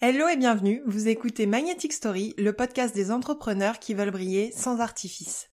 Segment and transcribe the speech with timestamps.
[0.00, 4.78] Hello et bienvenue, vous écoutez Magnetic Story, le podcast des entrepreneurs qui veulent briller sans
[4.78, 5.50] artifice.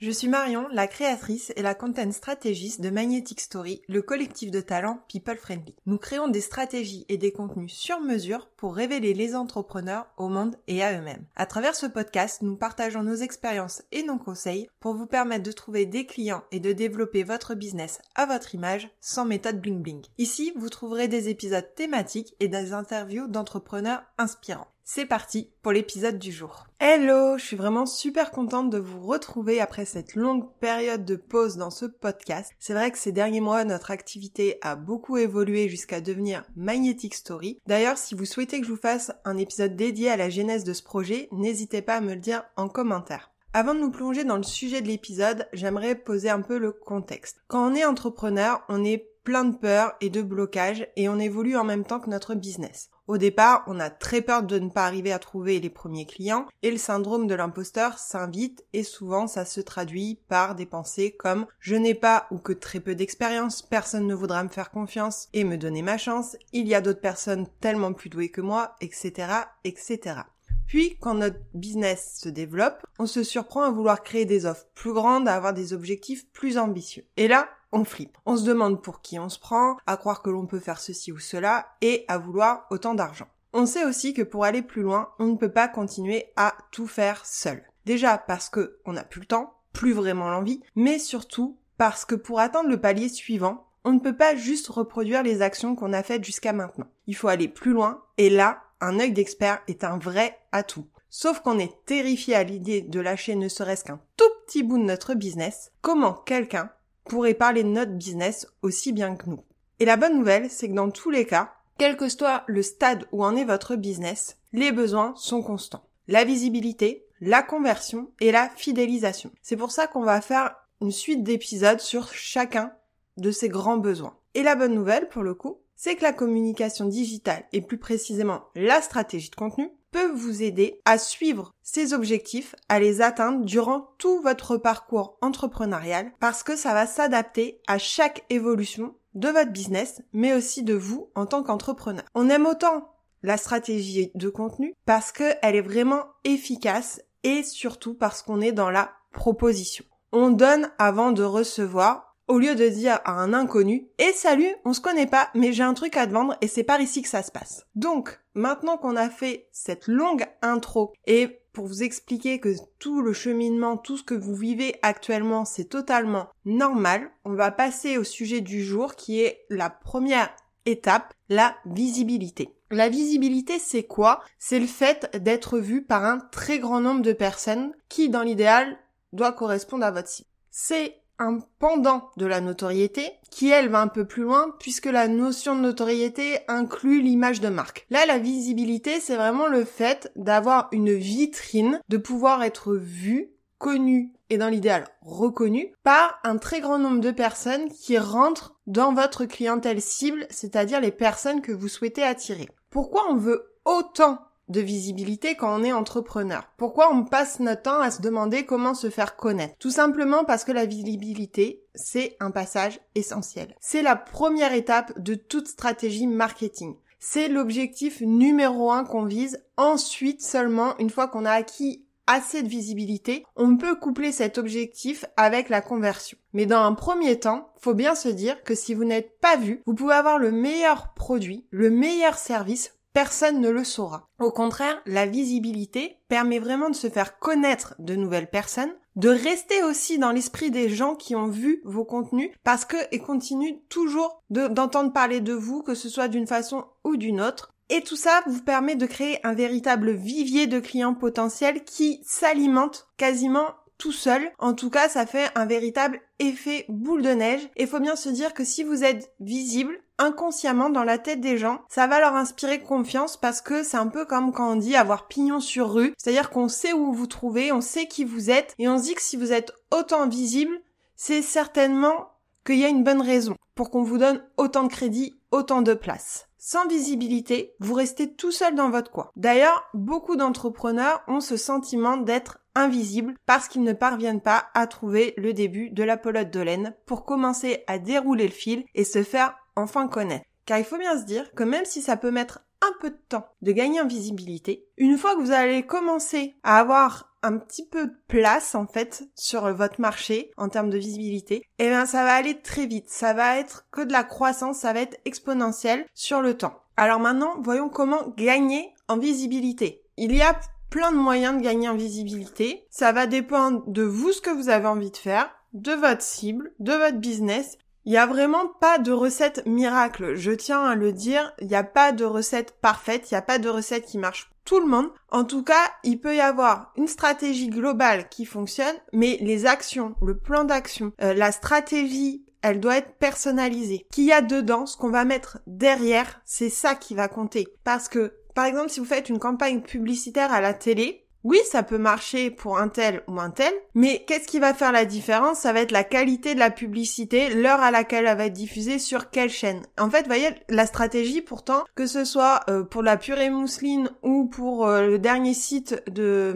[0.00, 4.60] Je suis Marion, la créatrice et la content stratégiste de Magnetic Story, le collectif de
[4.60, 5.74] talents People Friendly.
[5.86, 10.54] Nous créons des stratégies et des contenus sur mesure pour révéler les entrepreneurs au monde
[10.68, 11.24] et à eux-mêmes.
[11.34, 15.50] À travers ce podcast, nous partageons nos expériences et nos conseils pour vous permettre de
[15.50, 20.04] trouver des clients et de développer votre business à votre image sans méthode bling bling.
[20.16, 24.68] Ici, vous trouverez des épisodes thématiques et des interviews d'entrepreneurs inspirants.
[24.90, 26.66] C'est parti pour l'épisode du jour.
[26.80, 31.58] Hello, je suis vraiment super contente de vous retrouver après cette longue période de pause
[31.58, 32.52] dans ce podcast.
[32.58, 37.60] C'est vrai que ces derniers mois, notre activité a beaucoup évolué jusqu'à devenir Magnetic Story.
[37.66, 40.72] D'ailleurs, si vous souhaitez que je vous fasse un épisode dédié à la genèse de
[40.72, 43.30] ce projet, n'hésitez pas à me le dire en commentaire.
[43.52, 47.42] Avant de nous plonger dans le sujet de l'épisode, j'aimerais poser un peu le contexte.
[47.48, 51.58] Quand on est entrepreneur, on est plein de peurs et de blocages et on évolue
[51.58, 52.88] en même temps que notre business.
[53.08, 56.46] Au départ, on a très peur de ne pas arriver à trouver les premiers clients
[56.62, 61.46] et le syndrome de l'imposteur s'invite et souvent ça se traduit par des pensées comme
[61.58, 65.44] je n'ai pas ou que très peu d'expérience, personne ne voudra me faire confiance et
[65.44, 69.32] me donner ma chance, il y a d'autres personnes tellement plus douées que moi, etc.,
[69.64, 70.20] etc.
[70.68, 74.92] Puis, quand notre business se développe, on se surprend à vouloir créer des offres plus
[74.92, 77.06] grandes, à avoir des objectifs plus ambitieux.
[77.16, 78.18] Et là, on flippe.
[78.26, 81.10] On se demande pour qui on se prend, à croire que l'on peut faire ceci
[81.10, 83.28] ou cela, et à vouloir autant d'argent.
[83.54, 86.86] On sait aussi que pour aller plus loin, on ne peut pas continuer à tout
[86.86, 87.64] faire seul.
[87.86, 92.14] Déjà parce que on n'a plus le temps, plus vraiment l'envie, mais surtout parce que
[92.14, 96.02] pour atteindre le palier suivant, on ne peut pas juste reproduire les actions qu'on a
[96.02, 96.88] faites jusqu'à maintenant.
[97.06, 100.86] Il faut aller plus loin, et là, un œil d'expert est un vrai atout.
[101.10, 104.84] Sauf qu'on est terrifié à l'idée de lâcher ne serait-ce qu'un tout petit bout de
[104.84, 106.70] notre business, comment quelqu'un
[107.04, 109.42] pourrait parler de notre business aussi bien que nous?
[109.80, 113.06] Et la bonne nouvelle, c'est que dans tous les cas, quel que soit le stade
[113.12, 115.88] où en est votre business, les besoins sont constants.
[116.08, 119.30] La visibilité, la conversion et la fidélisation.
[119.42, 122.72] C'est pour ça qu'on va faire une suite d'épisodes sur chacun
[123.16, 124.16] de ces grands besoins.
[124.34, 128.42] Et la bonne nouvelle, pour le coup, c'est que la communication digitale et plus précisément
[128.56, 133.92] la stratégie de contenu peut vous aider à suivre ces objectifs, à les atteindre durant
[133.96, 140.02] tout votre parcours entrepreneurial parce que ça va s'adapter à chaque évolution de votre business,
[140.12, 142.04] mais aussi de vous en tant qu'entrepreneur.
[142.14, 142.90] On aime autant
[143.22, 148.70] la stratégie de contenu parce qu'elle est vraiment efficace et surtout parce qu'on est dans
[148.70, 149.84] la proposition.
[150.12, 154.72] On donne avant de recevoir au lieu de dire à un inconnu "Eh salut, on
[154.72, 157.08] se connaît pas, mais j'ai un truc à te vendre et c'est par ici que
[157.08, 162.38] ça se passe." Donc, maintenant qu'on a fait cette longue intro et pour vous expliquer
[162.38, 167.50] que tout le cheminement, tout ce que vous vivez actuellement, c'est totalement normal, on va
[167.50, 170.30] passer au sujet du jour qui est la première
[170.66, 172.54] étape, la visibilité.
[172.70, 174.20] La visibilité, c'est quoi?
[174.38, 178.78] C'est le fait d'être vu par un très grand nombre de personnes qui, dans l'idéal,
[179.12, 180.26] doit correspondre à votre site.
[180.50, 185.08] C'est un pendant de la notoriété qui elle va un peu plus loin puisque la
[185.08, 187.86] notion de notoriété inclut l'image de marque.
[187.90, 194.12] Là la visibilité c'est vraiment le fait d'avoir une vitrine, de pouvoir être vu, connu
[194.30, 199.24] et dans l'idéal reconnu par un très grand nombre de personnes qui rentrent dans votre
[199.24, 202.48] clientèle cible, c'est-à-dire les personnes que vous souhaitez attirer.
[202.70, 206.50] Pourquoi on veut autant de visibilité quand on est entrepreneur.
[206.56, 209.54] Pourquoi on passe notre temps à se demander comment se faire connaître?
[209.58, 213.54] Tout simplement parce que la visibilité, c'est un passage essentiel.
[213.60, 216.76] C'est la première étape de toute stratégie marketing.
[217.00, 219.44] C'est l'objectif numéro un qu'on vise.
[219.56, 225.04] Ensuite seulement, une fois qu'on a acquis assez de visibilité, on peut coupler cet objectif
[225.16, 226.16] avec la conversion.
[226.32, 229.62] Mais dans un premier temps, faut bien se dire que si vous n'êtes pas vu,
[229.66, 234.08] vous pouvez avoir le meilleur produit, le meilleur service, personne ne le saura.
[234.18, 239.62] Au contraire, la visibilité permet vraiment de se faire connaître de nouvelles personnes, de rester
[239.62, 244.24] aussi dans l'esprit des gens qui ont vu vos contenus parce que ils continuent toujours
[244.30, 247.54] d'entendre parler de vous, que ce soit d'une façon ou d'une autre.
[247.68, 252.88] Et tout ça vous permet de créer un véritable vivier de clients potentiels qui s'alimentent
[252.96, 254.32] quasiment tout seul.
[254.40, 257.48] En tout cas, ça fait un véritable effet boule de neige.
[257.54, 261.38] Et faut bien se dire que si vous êtes visible, inconsciemment dans la tête des
[261.38, 264.76] gens, ça va leur inspirer confiance parce que c'est un peu comme quand on dit
[264.76, 268.54] avoir pignon sur rue, c'est-à-dire qu'on sait où vous trouvez, on sait qui vous êtes
[268.58, 270.60] et on se dit que si vous êtes autant visible,
[270.96, 272.10] c'est certainement
[272.44, 275.74] qu'il y a une bonne raison pour qu'on vous donne autant de crédit, autant de
[275.74, 276.28] place.
[276.38, 279.10] Sans visibilité, vous restez tout seul dans votre coin.
[279.16, 285.14] D'ailleurs, beaucoup d'entrepreneurs ont ce sentiment d'être invisibles parce qu'ils ne parviennent pas à trouver
[285.16, 289.02] le début de la pelote de laine pour commencer à dérouler le fil et se
[289.02, 290.24] faire enfin connaître.
[290.46, 292.98] Car il faut bien se dire que même si ça peut mettre un peu de
[293.08, 297.66] temps de gagner en visibilité, une fois que vous allez commencer à avoir un petit
[297.66, 302.04] peu de place en fait sur votre marché en termes de visibilité, eh bien ça
[302.04, 305.84] va aller très vite, ça va être que de la croissance, ça va être exponentiel
[305.94, 306.62] sur le temps.
[306.76, 309.82] Alors maintenant, voyons comment gagner en visibilité.
[309.96, 310.38] Il y a
[310.70, 312.66] plein de moyens de gagner en visibilité.
[312.70, 316.52] Ça va dépendre de vous ce que vous avez envie de faire, de votre cible,
[316.58, 320.14] de votre business il n'y a vraiment pas de recette miracle.
[320.14, 323.22] Je tiens à le dire, il n'y a pas de recette parfaite, il n'y a
[323.22, 324.88] pas de recette qui marche pour tout le monde.
[325.10, 329.94] En tout cas, il peut y avoir une stratégie globale qui fonctionne, mais les actions,
[330.02, 333.86] le plan d'action, euh, la stratégie elle doit être personnalisée.
[333.90, 337.48] Qu'il y a dedans, ce qu'on va mettre derrière, c'est ça qui va compter.
[337.64, 341.62] Parce que, par exemple, si vous faites une campagne publicitaire à la télé, oui, ça
[341.62, 345.38] peut marcher pour un tel ou un tel, mais qu'est-ce qui va faire la différence?
[345.40, 348.78] Ça va être la qualité de la publicité, l'heure à laquelle elle va être diffusée,
[348.78, 349.62] sur quelle chaîne?
[349.78, 354.26] En fait, voyez, la stratégie pourtant, que ce soit euh, pour la purée mousseline ou
[354.26, 356.34] pour euh, le dernier site de,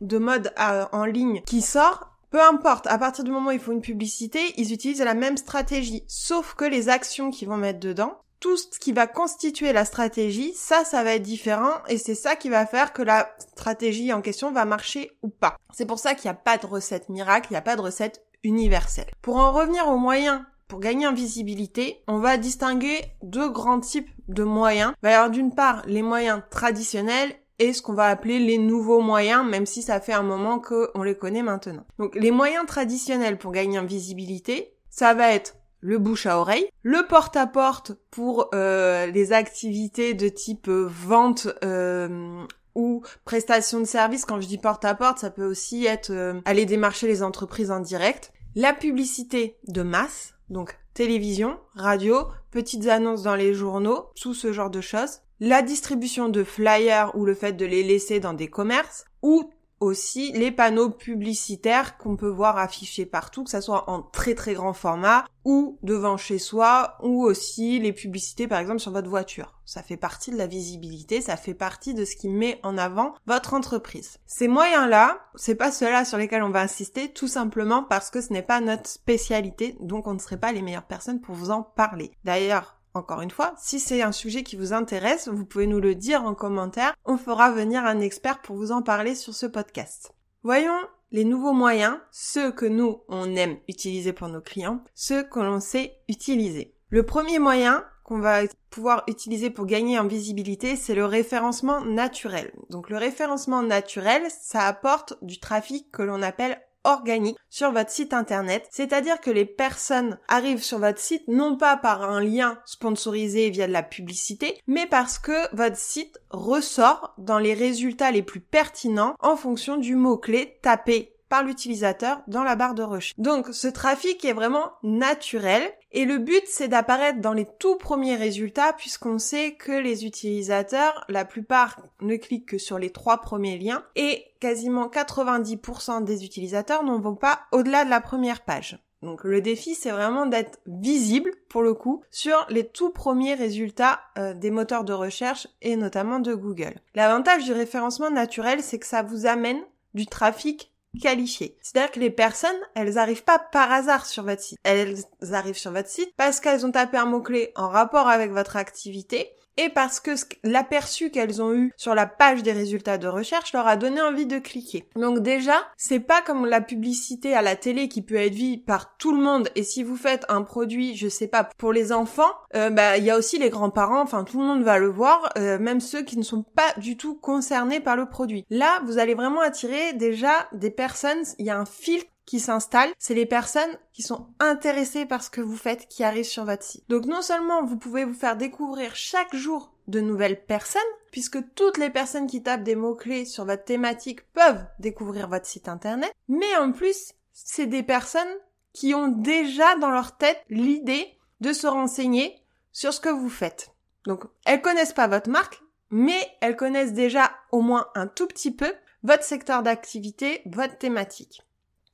[0.00, 0.52] de mode
[0.92, 4.40] en ligne qui sort, peu importe, à partir du moment où il faut une publicité,
[4.56, 8.78] ils utilisent la même stratégie, sauf que les actions qu'ils vont mettre dedans tout ce
[8.78, 12.66] qui va constituer la stratégie, ça, ça va être différent et c'est ça qui va
[12.66, 15.56] faire que la stratégie en question va marcher ou pas.
[15.72, 17.80] C'est pour ça qu'il n'y a pas de recette miracle, il n'y a pas de
[17.80, 19.10] recette universelle.
[19.22, 24.10] Pour en revenir aux moyens pour gagner en visibilité, on va distinguer deux grands types
[24.28, 24.92] de moyens.
[24.98, 28.58] Il va y avoir d'une part les moyens traditionnels et ce qu'on va appeler les
[28.58, 31.84] nouveaux moyens, même si ça fait un moment qu'on les connaît maintenant.
[31.98, 36.68] Donc les moyens traditionnels pour gagner en visibilité, ça va être le bouche à oreille,
[36.82, 42.44] le porte-à-porte pour euh, les activités de type euh, vente euh,
[42.74, 44.24] ou prestation de service.
[44.24, 48.32] Quand je dis porte-à-porte, ça peut aussi être aller démarcher les entreprises en direct.
[48.54, 54.70] La publicité de masse, donc télévision, radio, petites annonces dans les journaux, tout ce genre
[54.70, 55.20] de choses.
[55.40, 60.32] La distribution de flyers ou le fait de les laisser dans des commerces ou aussi
[60.32, 64.72] les panneaux publicitaires qu'on peut voir affichés partout, que ça soit en très très grand
[64.72, 69.54] format ou devant chez soi ou aussi les publicités par exemple sur votre voiture.
[69.64, 73.14] Ça fait partie de la visibilité, ça fait partie de ce qui met en avant
[73.26, 74.18] votre entreprise.
[74.26, 78.32] Ces moyens-là, c'est pas ceux-là sur lesquels on va insister tout simplement parce que ce
[78.32, 81.62] n'est pas notre spécialité, donc on ne serait pas les meilleures personnes pour vous en
[81.62, 82.12] parler.
[82.24, 85.94] D'ailleurs, encore une fois, si c'est un sujet qui vous intéresse, vous pouvez nous le
[85.94, 86.94] dire en commentaire.
[87.04, 90.12] On fera venir un expert pour vous en parler sur ce podcast.
[90.42, 90.78] Voyons
[91.10, 95.60] les nouveaux moyens, ceux que nous, on aime utiliser pour nos clients, ceux que l'on
[95.60, 96.74] sait utiliser.
[96.90, 98.40] Le premier moyen qu'on va
[98.70, 102.52] pouvoir utiliser pour gagner en visibilité, c'est le référencement naturel.
[102.70, 108.12] Donc le référencement naturel, ça apporte du trafic que l'on appelle organique sur votre site
[108.12, 113.50] internet, c'est-à-dire que les personnes arrivent sur votre site non pas par un lien sponsorisé
[113.50, 118.40] via de la publicité, mais parce que votre site ressort dans les résultats les plus
[118.40, 123.14] pertinents en fonction du mot-clé tapé par l'utilisateur dans la barre de recherche.
[123.18, 128.16] Donc ce trafic est vraiment naturel et le but c'est d'apparaître dans les tout premiers
[128.16, 133.58] résultats puisqu'on sait que les utilisateurs, la plupart ne cliquent que sur les trois premiers
[133.58, 138.78] liens et quasiment 90% des utilisateurs n'en vont pas au-delà de la première page.
[139.02, 144.00] Donc le défi, c'est vraiment d'être visible, pour le coup, sur les tout premiers résultats
[144.18, 146.74] euh, des moteurs de recherche et notamment de Google.
[146.94, 149.62] L'avantage du référencement naturel, c'est que ça vous amène
[149.94, 151.56] du trafic qualifié.
[151.62, 154.58] C'est-à-dire que les personnes, elles arrivent pas par hasard sur votre site.
[154.64, 154.96] Elles
[155.32, 159.30] arrivent sur votre site parce qu'elles ont tapé un mot-clé en rapport avec votre activité
[159.58, 160.12] et parce que
[160.44, 164.26] l'aperçu qu'elles ont eu sur la page des résultats de recherche leur a donné envie
[164.26, 164.88] de cliquer.
[164.96, 168.96] Donc déjà, c'est pas comme la publicité à la télé qui peut être vue par
[168.96, 172.32] tout le monde et si vous faites un produit, je sais pas, pour les enfants,
[172.54, 175.28] euh, bah il y a aussi les grands-parents, enfin tout le monde va le voir,
[175.36, 178.44] euh, même ceux qui ne sont pas du tout concernés par le produit.
[178.50, 182.92] Là, vous allez vraiment attirer déjà des personnes, il y a un filtre qui s'installent,
[182.98, 186.62] c'est les personnes qui sont intéressées par ce que vous faites qui arrivent sur votre
[186.62, 186.84] site.
[186.90, 191.78] Donc non seulement vous pouvez vous faire découvrir chaque jour de nouvelles personnes, puisque toutes
[191.78, 196.54] les personnes qui tapent des mots-clés sur votre thématique peuvent découvrir votre site internet, mais
[196.58, 198.36] en plus, c'est des personnes
[198.74, 201.08] qui ont déjà dans leur tête l'idée
[201.40, 203.70] de se renseigner sur ce que vous faites.
[204.04, 208.54] Donc, elles connaissent pas votre marque, mais elles connaissent déjà au moins un tout petit
[208.54, 208.70] peu
[209.02, 211.42] votre secteur d'activité, votre thématique.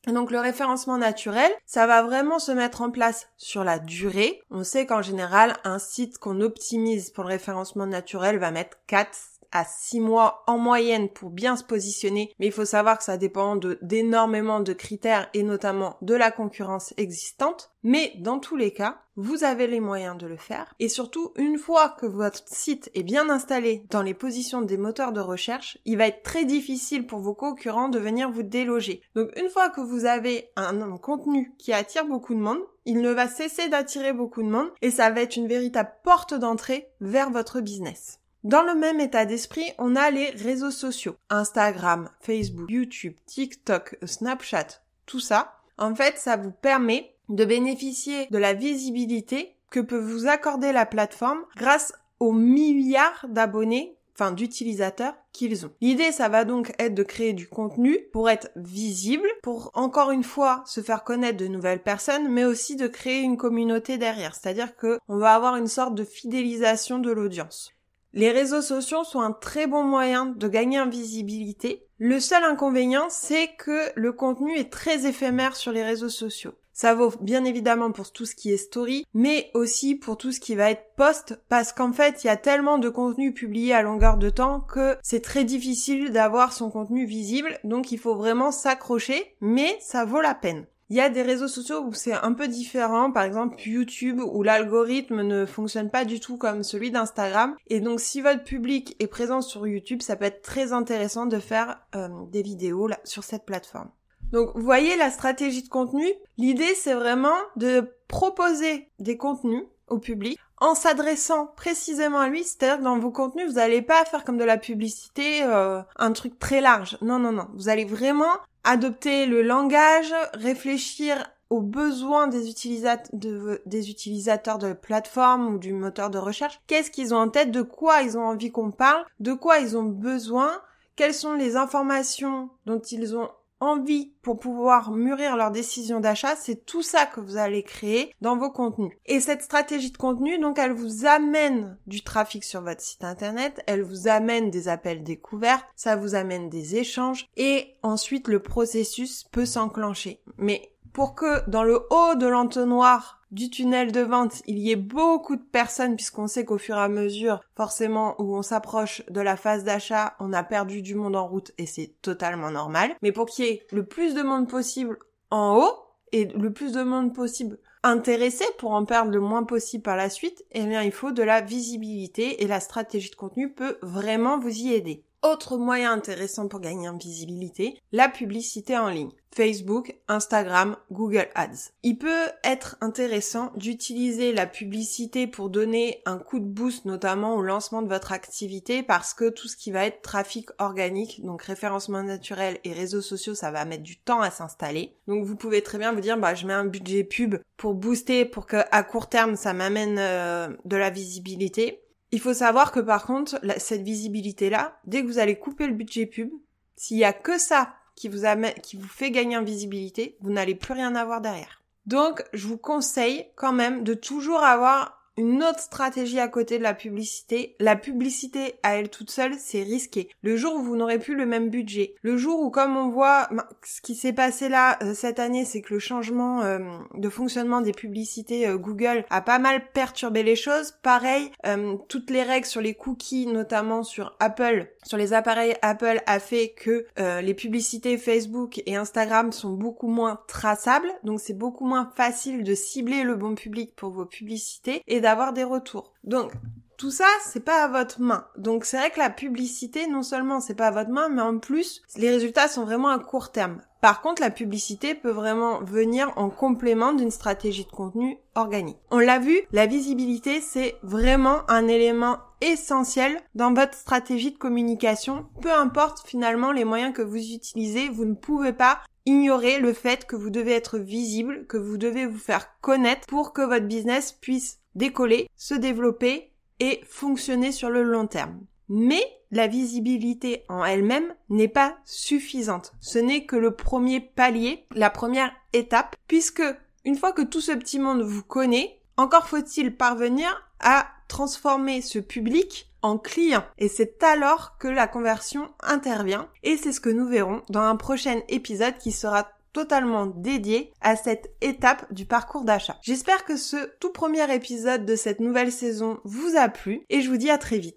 [0.06, 4.42] Donc le référencement naturel, ça va vraiment se mettre en place sur la durée.
[4.50, 9.08] On sait qu'en général, un site qu'on optimise pour le référencement naturel va mettre 4
[9.54, 13.16] à 6 mois en moyenne pour bien se positionner, mais il faut savoir que ça
[13.16, 17.70] dépend d'énormément de critères et notamment de la concurrence existante.
[17.82, 20.75] Mais dans tous les cas, vous avez les moyens de le faire.
[20.80, 25.12] Et surtout, une fois que votre site est bien installé dans les positions des moteurs
[25.12, 29.02] de recherche, il va être très difficile pour vos concurrents de venir vous déloger.
[29.14, 33.11] Donc une fois que vous avez un contenu qui attire beaucoup de monde, il ne
[33.11, 37.30] va cesser d'attirer beaucoup de monde et ça va être une véritable porte d'entrée vers
[37.30, 38.18] votre business.
[38.44, 41.16] Dans le même état d'esprit, on a les réseaux sociaux.
[41.30, 45.54] Instagram, Facebook, YouTube, TikTok, Snapchat, tout ça.
[45.78, 50.84] En fait, ça vous permet de bénéficier de la visibilité que peut vous accorder la
[50.84, 55.72] plateforme grâce aux milliards d'abonnés, enfin d'utilisateurs qu'ils ont.
[55.80, 60.22] L'idée, ça va donc être de créer du contenu pour être visible, pour encore une
[60.22, 64.34] fois se faire connaître de nouvelles personnes, mais aussi de créer une communauté derrière.
[64.34, 67.74] C'est-à-dire que on va avoir une sorte de fidélisation de l'audience.
[68.16, 71.88] Les réseaux sociaux sont un très bon moyen de gagner en visibilité.
[71.99, 76.52] Le seul inconvénient, c'est que le contenu est très éphémère sur les réseaux sociaux.
[76.73, 80.38] Ça vaut bien évidemment pour tout ce qui est story, mais aussi pour tout ce
[80.38, 83.83] qui va être post, parce qu'en fait, il y a tellement de contenu publié à
[83.83, 88.52] longueur de temps que c'est très difficile d'avoir son contenu visible, donc il faut vraiment
[88.52, 90.66] s'accrocher, mais ça vaut la peine.
[90.90, 94.42] Il y a des réseaux sociaux où c'est un peu différent, par exemple YouTube où
[94.42, 97.56] l'algorithme ne fonctionne pas du tout comme celui d'Instagram.
[97.68, 101.38] Et donc si votre public est présent sur YouTube, ça peut être très intéressant de
[101.38, 103.90] faire euh, des vidéos sur cette plateforme.
[104.30, 106.06] Donc vous voyez la stratégie de contenu,
[106.38, 112.82] l'idée c'est vraiment de proposer des contenus au public en s'adressant précisément à lui, c'est-à-dire
[112.82, 116.61] dans vos contenus, vous n'allez pas faire comme de la publicité, euh, un truc très
[116.61, 116.96] large.
[117.02, 117.49] Non, non, non.
[117.54, 118.32] Vous allez vraiment
[118.62, 122.52] adopter le langage, réfléchir aux besoins des,
[123.12, 126.61] de, des utilisateurs de plateforme ou du moteur de recherche.
[126.66, 129.76] Qu'est-ce qu'ils ont en tête, de quoi ils ont envie qu'on parle, de quoi ils
[129.76, 130.50] ont besoin,
[130.96, 133.30] quelles sont les informations dont ils ont
[133.64, 138.37] envie pour pouvoir mûrir leur décision d'achat, c'est tout ça que vous allez créer dans
[138.37, 138.92] vos contenus.
[139.06, 143.62] Et cette stratégie de contenu, donc, elle vous amène du trafic sur votre site internet,
[143.66, 149.25] elle vous amène des appels découverts, ça vous amène des échanges, et ensuite le processus
[149.25, 150.21] peut s'enclencher.
[150.38, 154.76] Mais pour que dans le haut de l'entonnoir du tunnel de vente, il y ait
[154.76, 159.20] beaucoup de personnes puisqu'on sait qu'au fur et à mesure, forcément, où on s'approche de
[159.20, 162.94] la phase d'achat, on a perdu du monde en route et c'est totalement normal.
[163.02, 164.98] Mais pour qu'il y ait le plus de monde possible
[165.30, 165.74] en haut
[166.12, 170.08] et le plus de monde possible intéressé pour en perdre le moins possible par la
[170.08, 174.38] suite, eh bien, il faut de la visibilité et la stratégie de contenu peut vraiment
[174.38, 175.04] vous y aider.
[175.25, 179.09] Autre moyen intéressant pour gagner en visibilité, la publicité en ligne.
[179.35, 181.73] Facebook, Instagram, Google Ads.
[181.83, 187.40] Il peut être intéressant d'utiliser la publicité pour donner un coup de boost notamment au
[187.40, 192.02] lancement de votre activité parce que tout ce qui va être trafic organique, donc référencement
[192.02, 194.95] naturel et réseaux sociaux, ça va mettre du temps à s'installer.
[195.09, 198.26] Donc vous pouvez très bien vous dire bah je mets un budget pub pour booster
[198.26, 201.83] pour que à court terme ça m'amène euh, de la visibilité.
[202.14, 206.06] Il faut savoir que par contre, cette visibilité-là, dès que vous allez couper le budget
[206.06, 206.30] pub,
[206.76, 208.21] s'il y a que ça qui vous,
[208.62, 211.64] qui vous fait gagner en visibilité, vous n'allez plus rien avoir derrière.
[211.87, 216.62] Donc, je vous conseille quand même de toujours avoir une autre stratégie à côté de
[216.62, 217.56] la publicité.
[217.61, 220.09] La publicité à elle toute seule, c'est risqué.
[220.23, 223.28] Le jour où vous n'aurez plus le même budget, le jour où, comme on voit,
[223.64, 226.59] ce qui s'est passé là euh, cette année, c'est que le changement euh,
[226.94, 230.75] de fonctionnement des publicités euh, Google a pas mal perturbé les choses.
[230.83, 231.30] Pareil,
[231.88, 236.50] toutes les règles sur les cookies, notamment sur Apple, sur les appareils Apple, a fait
[236.50, 236.87] que
[237.21, 240.90] les publicités Facebook et Instagram sont beaucoup moins traçables.
[241.04, 244.83] Donc c'est beaucoup moins facile de cibler le bon public pour vos publicités.
[245.04, 245.92] D'avoir des retours.
[246.02, 246.32] Donc,
[246.78, 248.26] tout ça, c'est pas à votre main.
[248.37, 251.38] Donc c'est vrai que la publicité, non seulement c'est pas à votre main, mais en
[251.38, 253.61] plus, les résultats sont vraiment à court terme.
[253.80, 258.78] Par contre, la publicité peut vraiment venir en complément d'une stratégie de contenu organique.
[258.90, 265.26] On l'a vu, la visibilité, c'est vraiment un élément essentiel dans votre stratégie de communication.
[265.42, 270.06] Peu importe finalement les moyens que vous utilisez, vous ne pouvez pas ignorer le fait
[270.06, 274.12] que vous devez être visible, que vous devez vous faire connaître pour que votre business
[274.12, 278.40] puisse décoller, se développer et fonctionner sur le long terme.
[278.69, 282.73] Mais la visibilité en elle-même n'est pas suffisante.
[282.81, 286.43] Ce n'est que le premier palier, la première étape, puisque
[286.85, 291.99] une fois que tout ce petit monde vous connaît, encore faut-il parvenir à transformer ce
[291.99, 293.45] public en client.
[293.59, 296.28] Et c'est alors que la conversion intervient.
[296.43, 300.96] Et c'est ce que nous verrons dans un prochain épisode qui sera totalement dédié à
[300.96, 302.76] cette étape du parcours d'achat.
[302.82, 307.08] J'espère que ce tout premier épisode de cette nouvelle saison vous a plu et je
[307.08, 307.73] vous dis à très vite.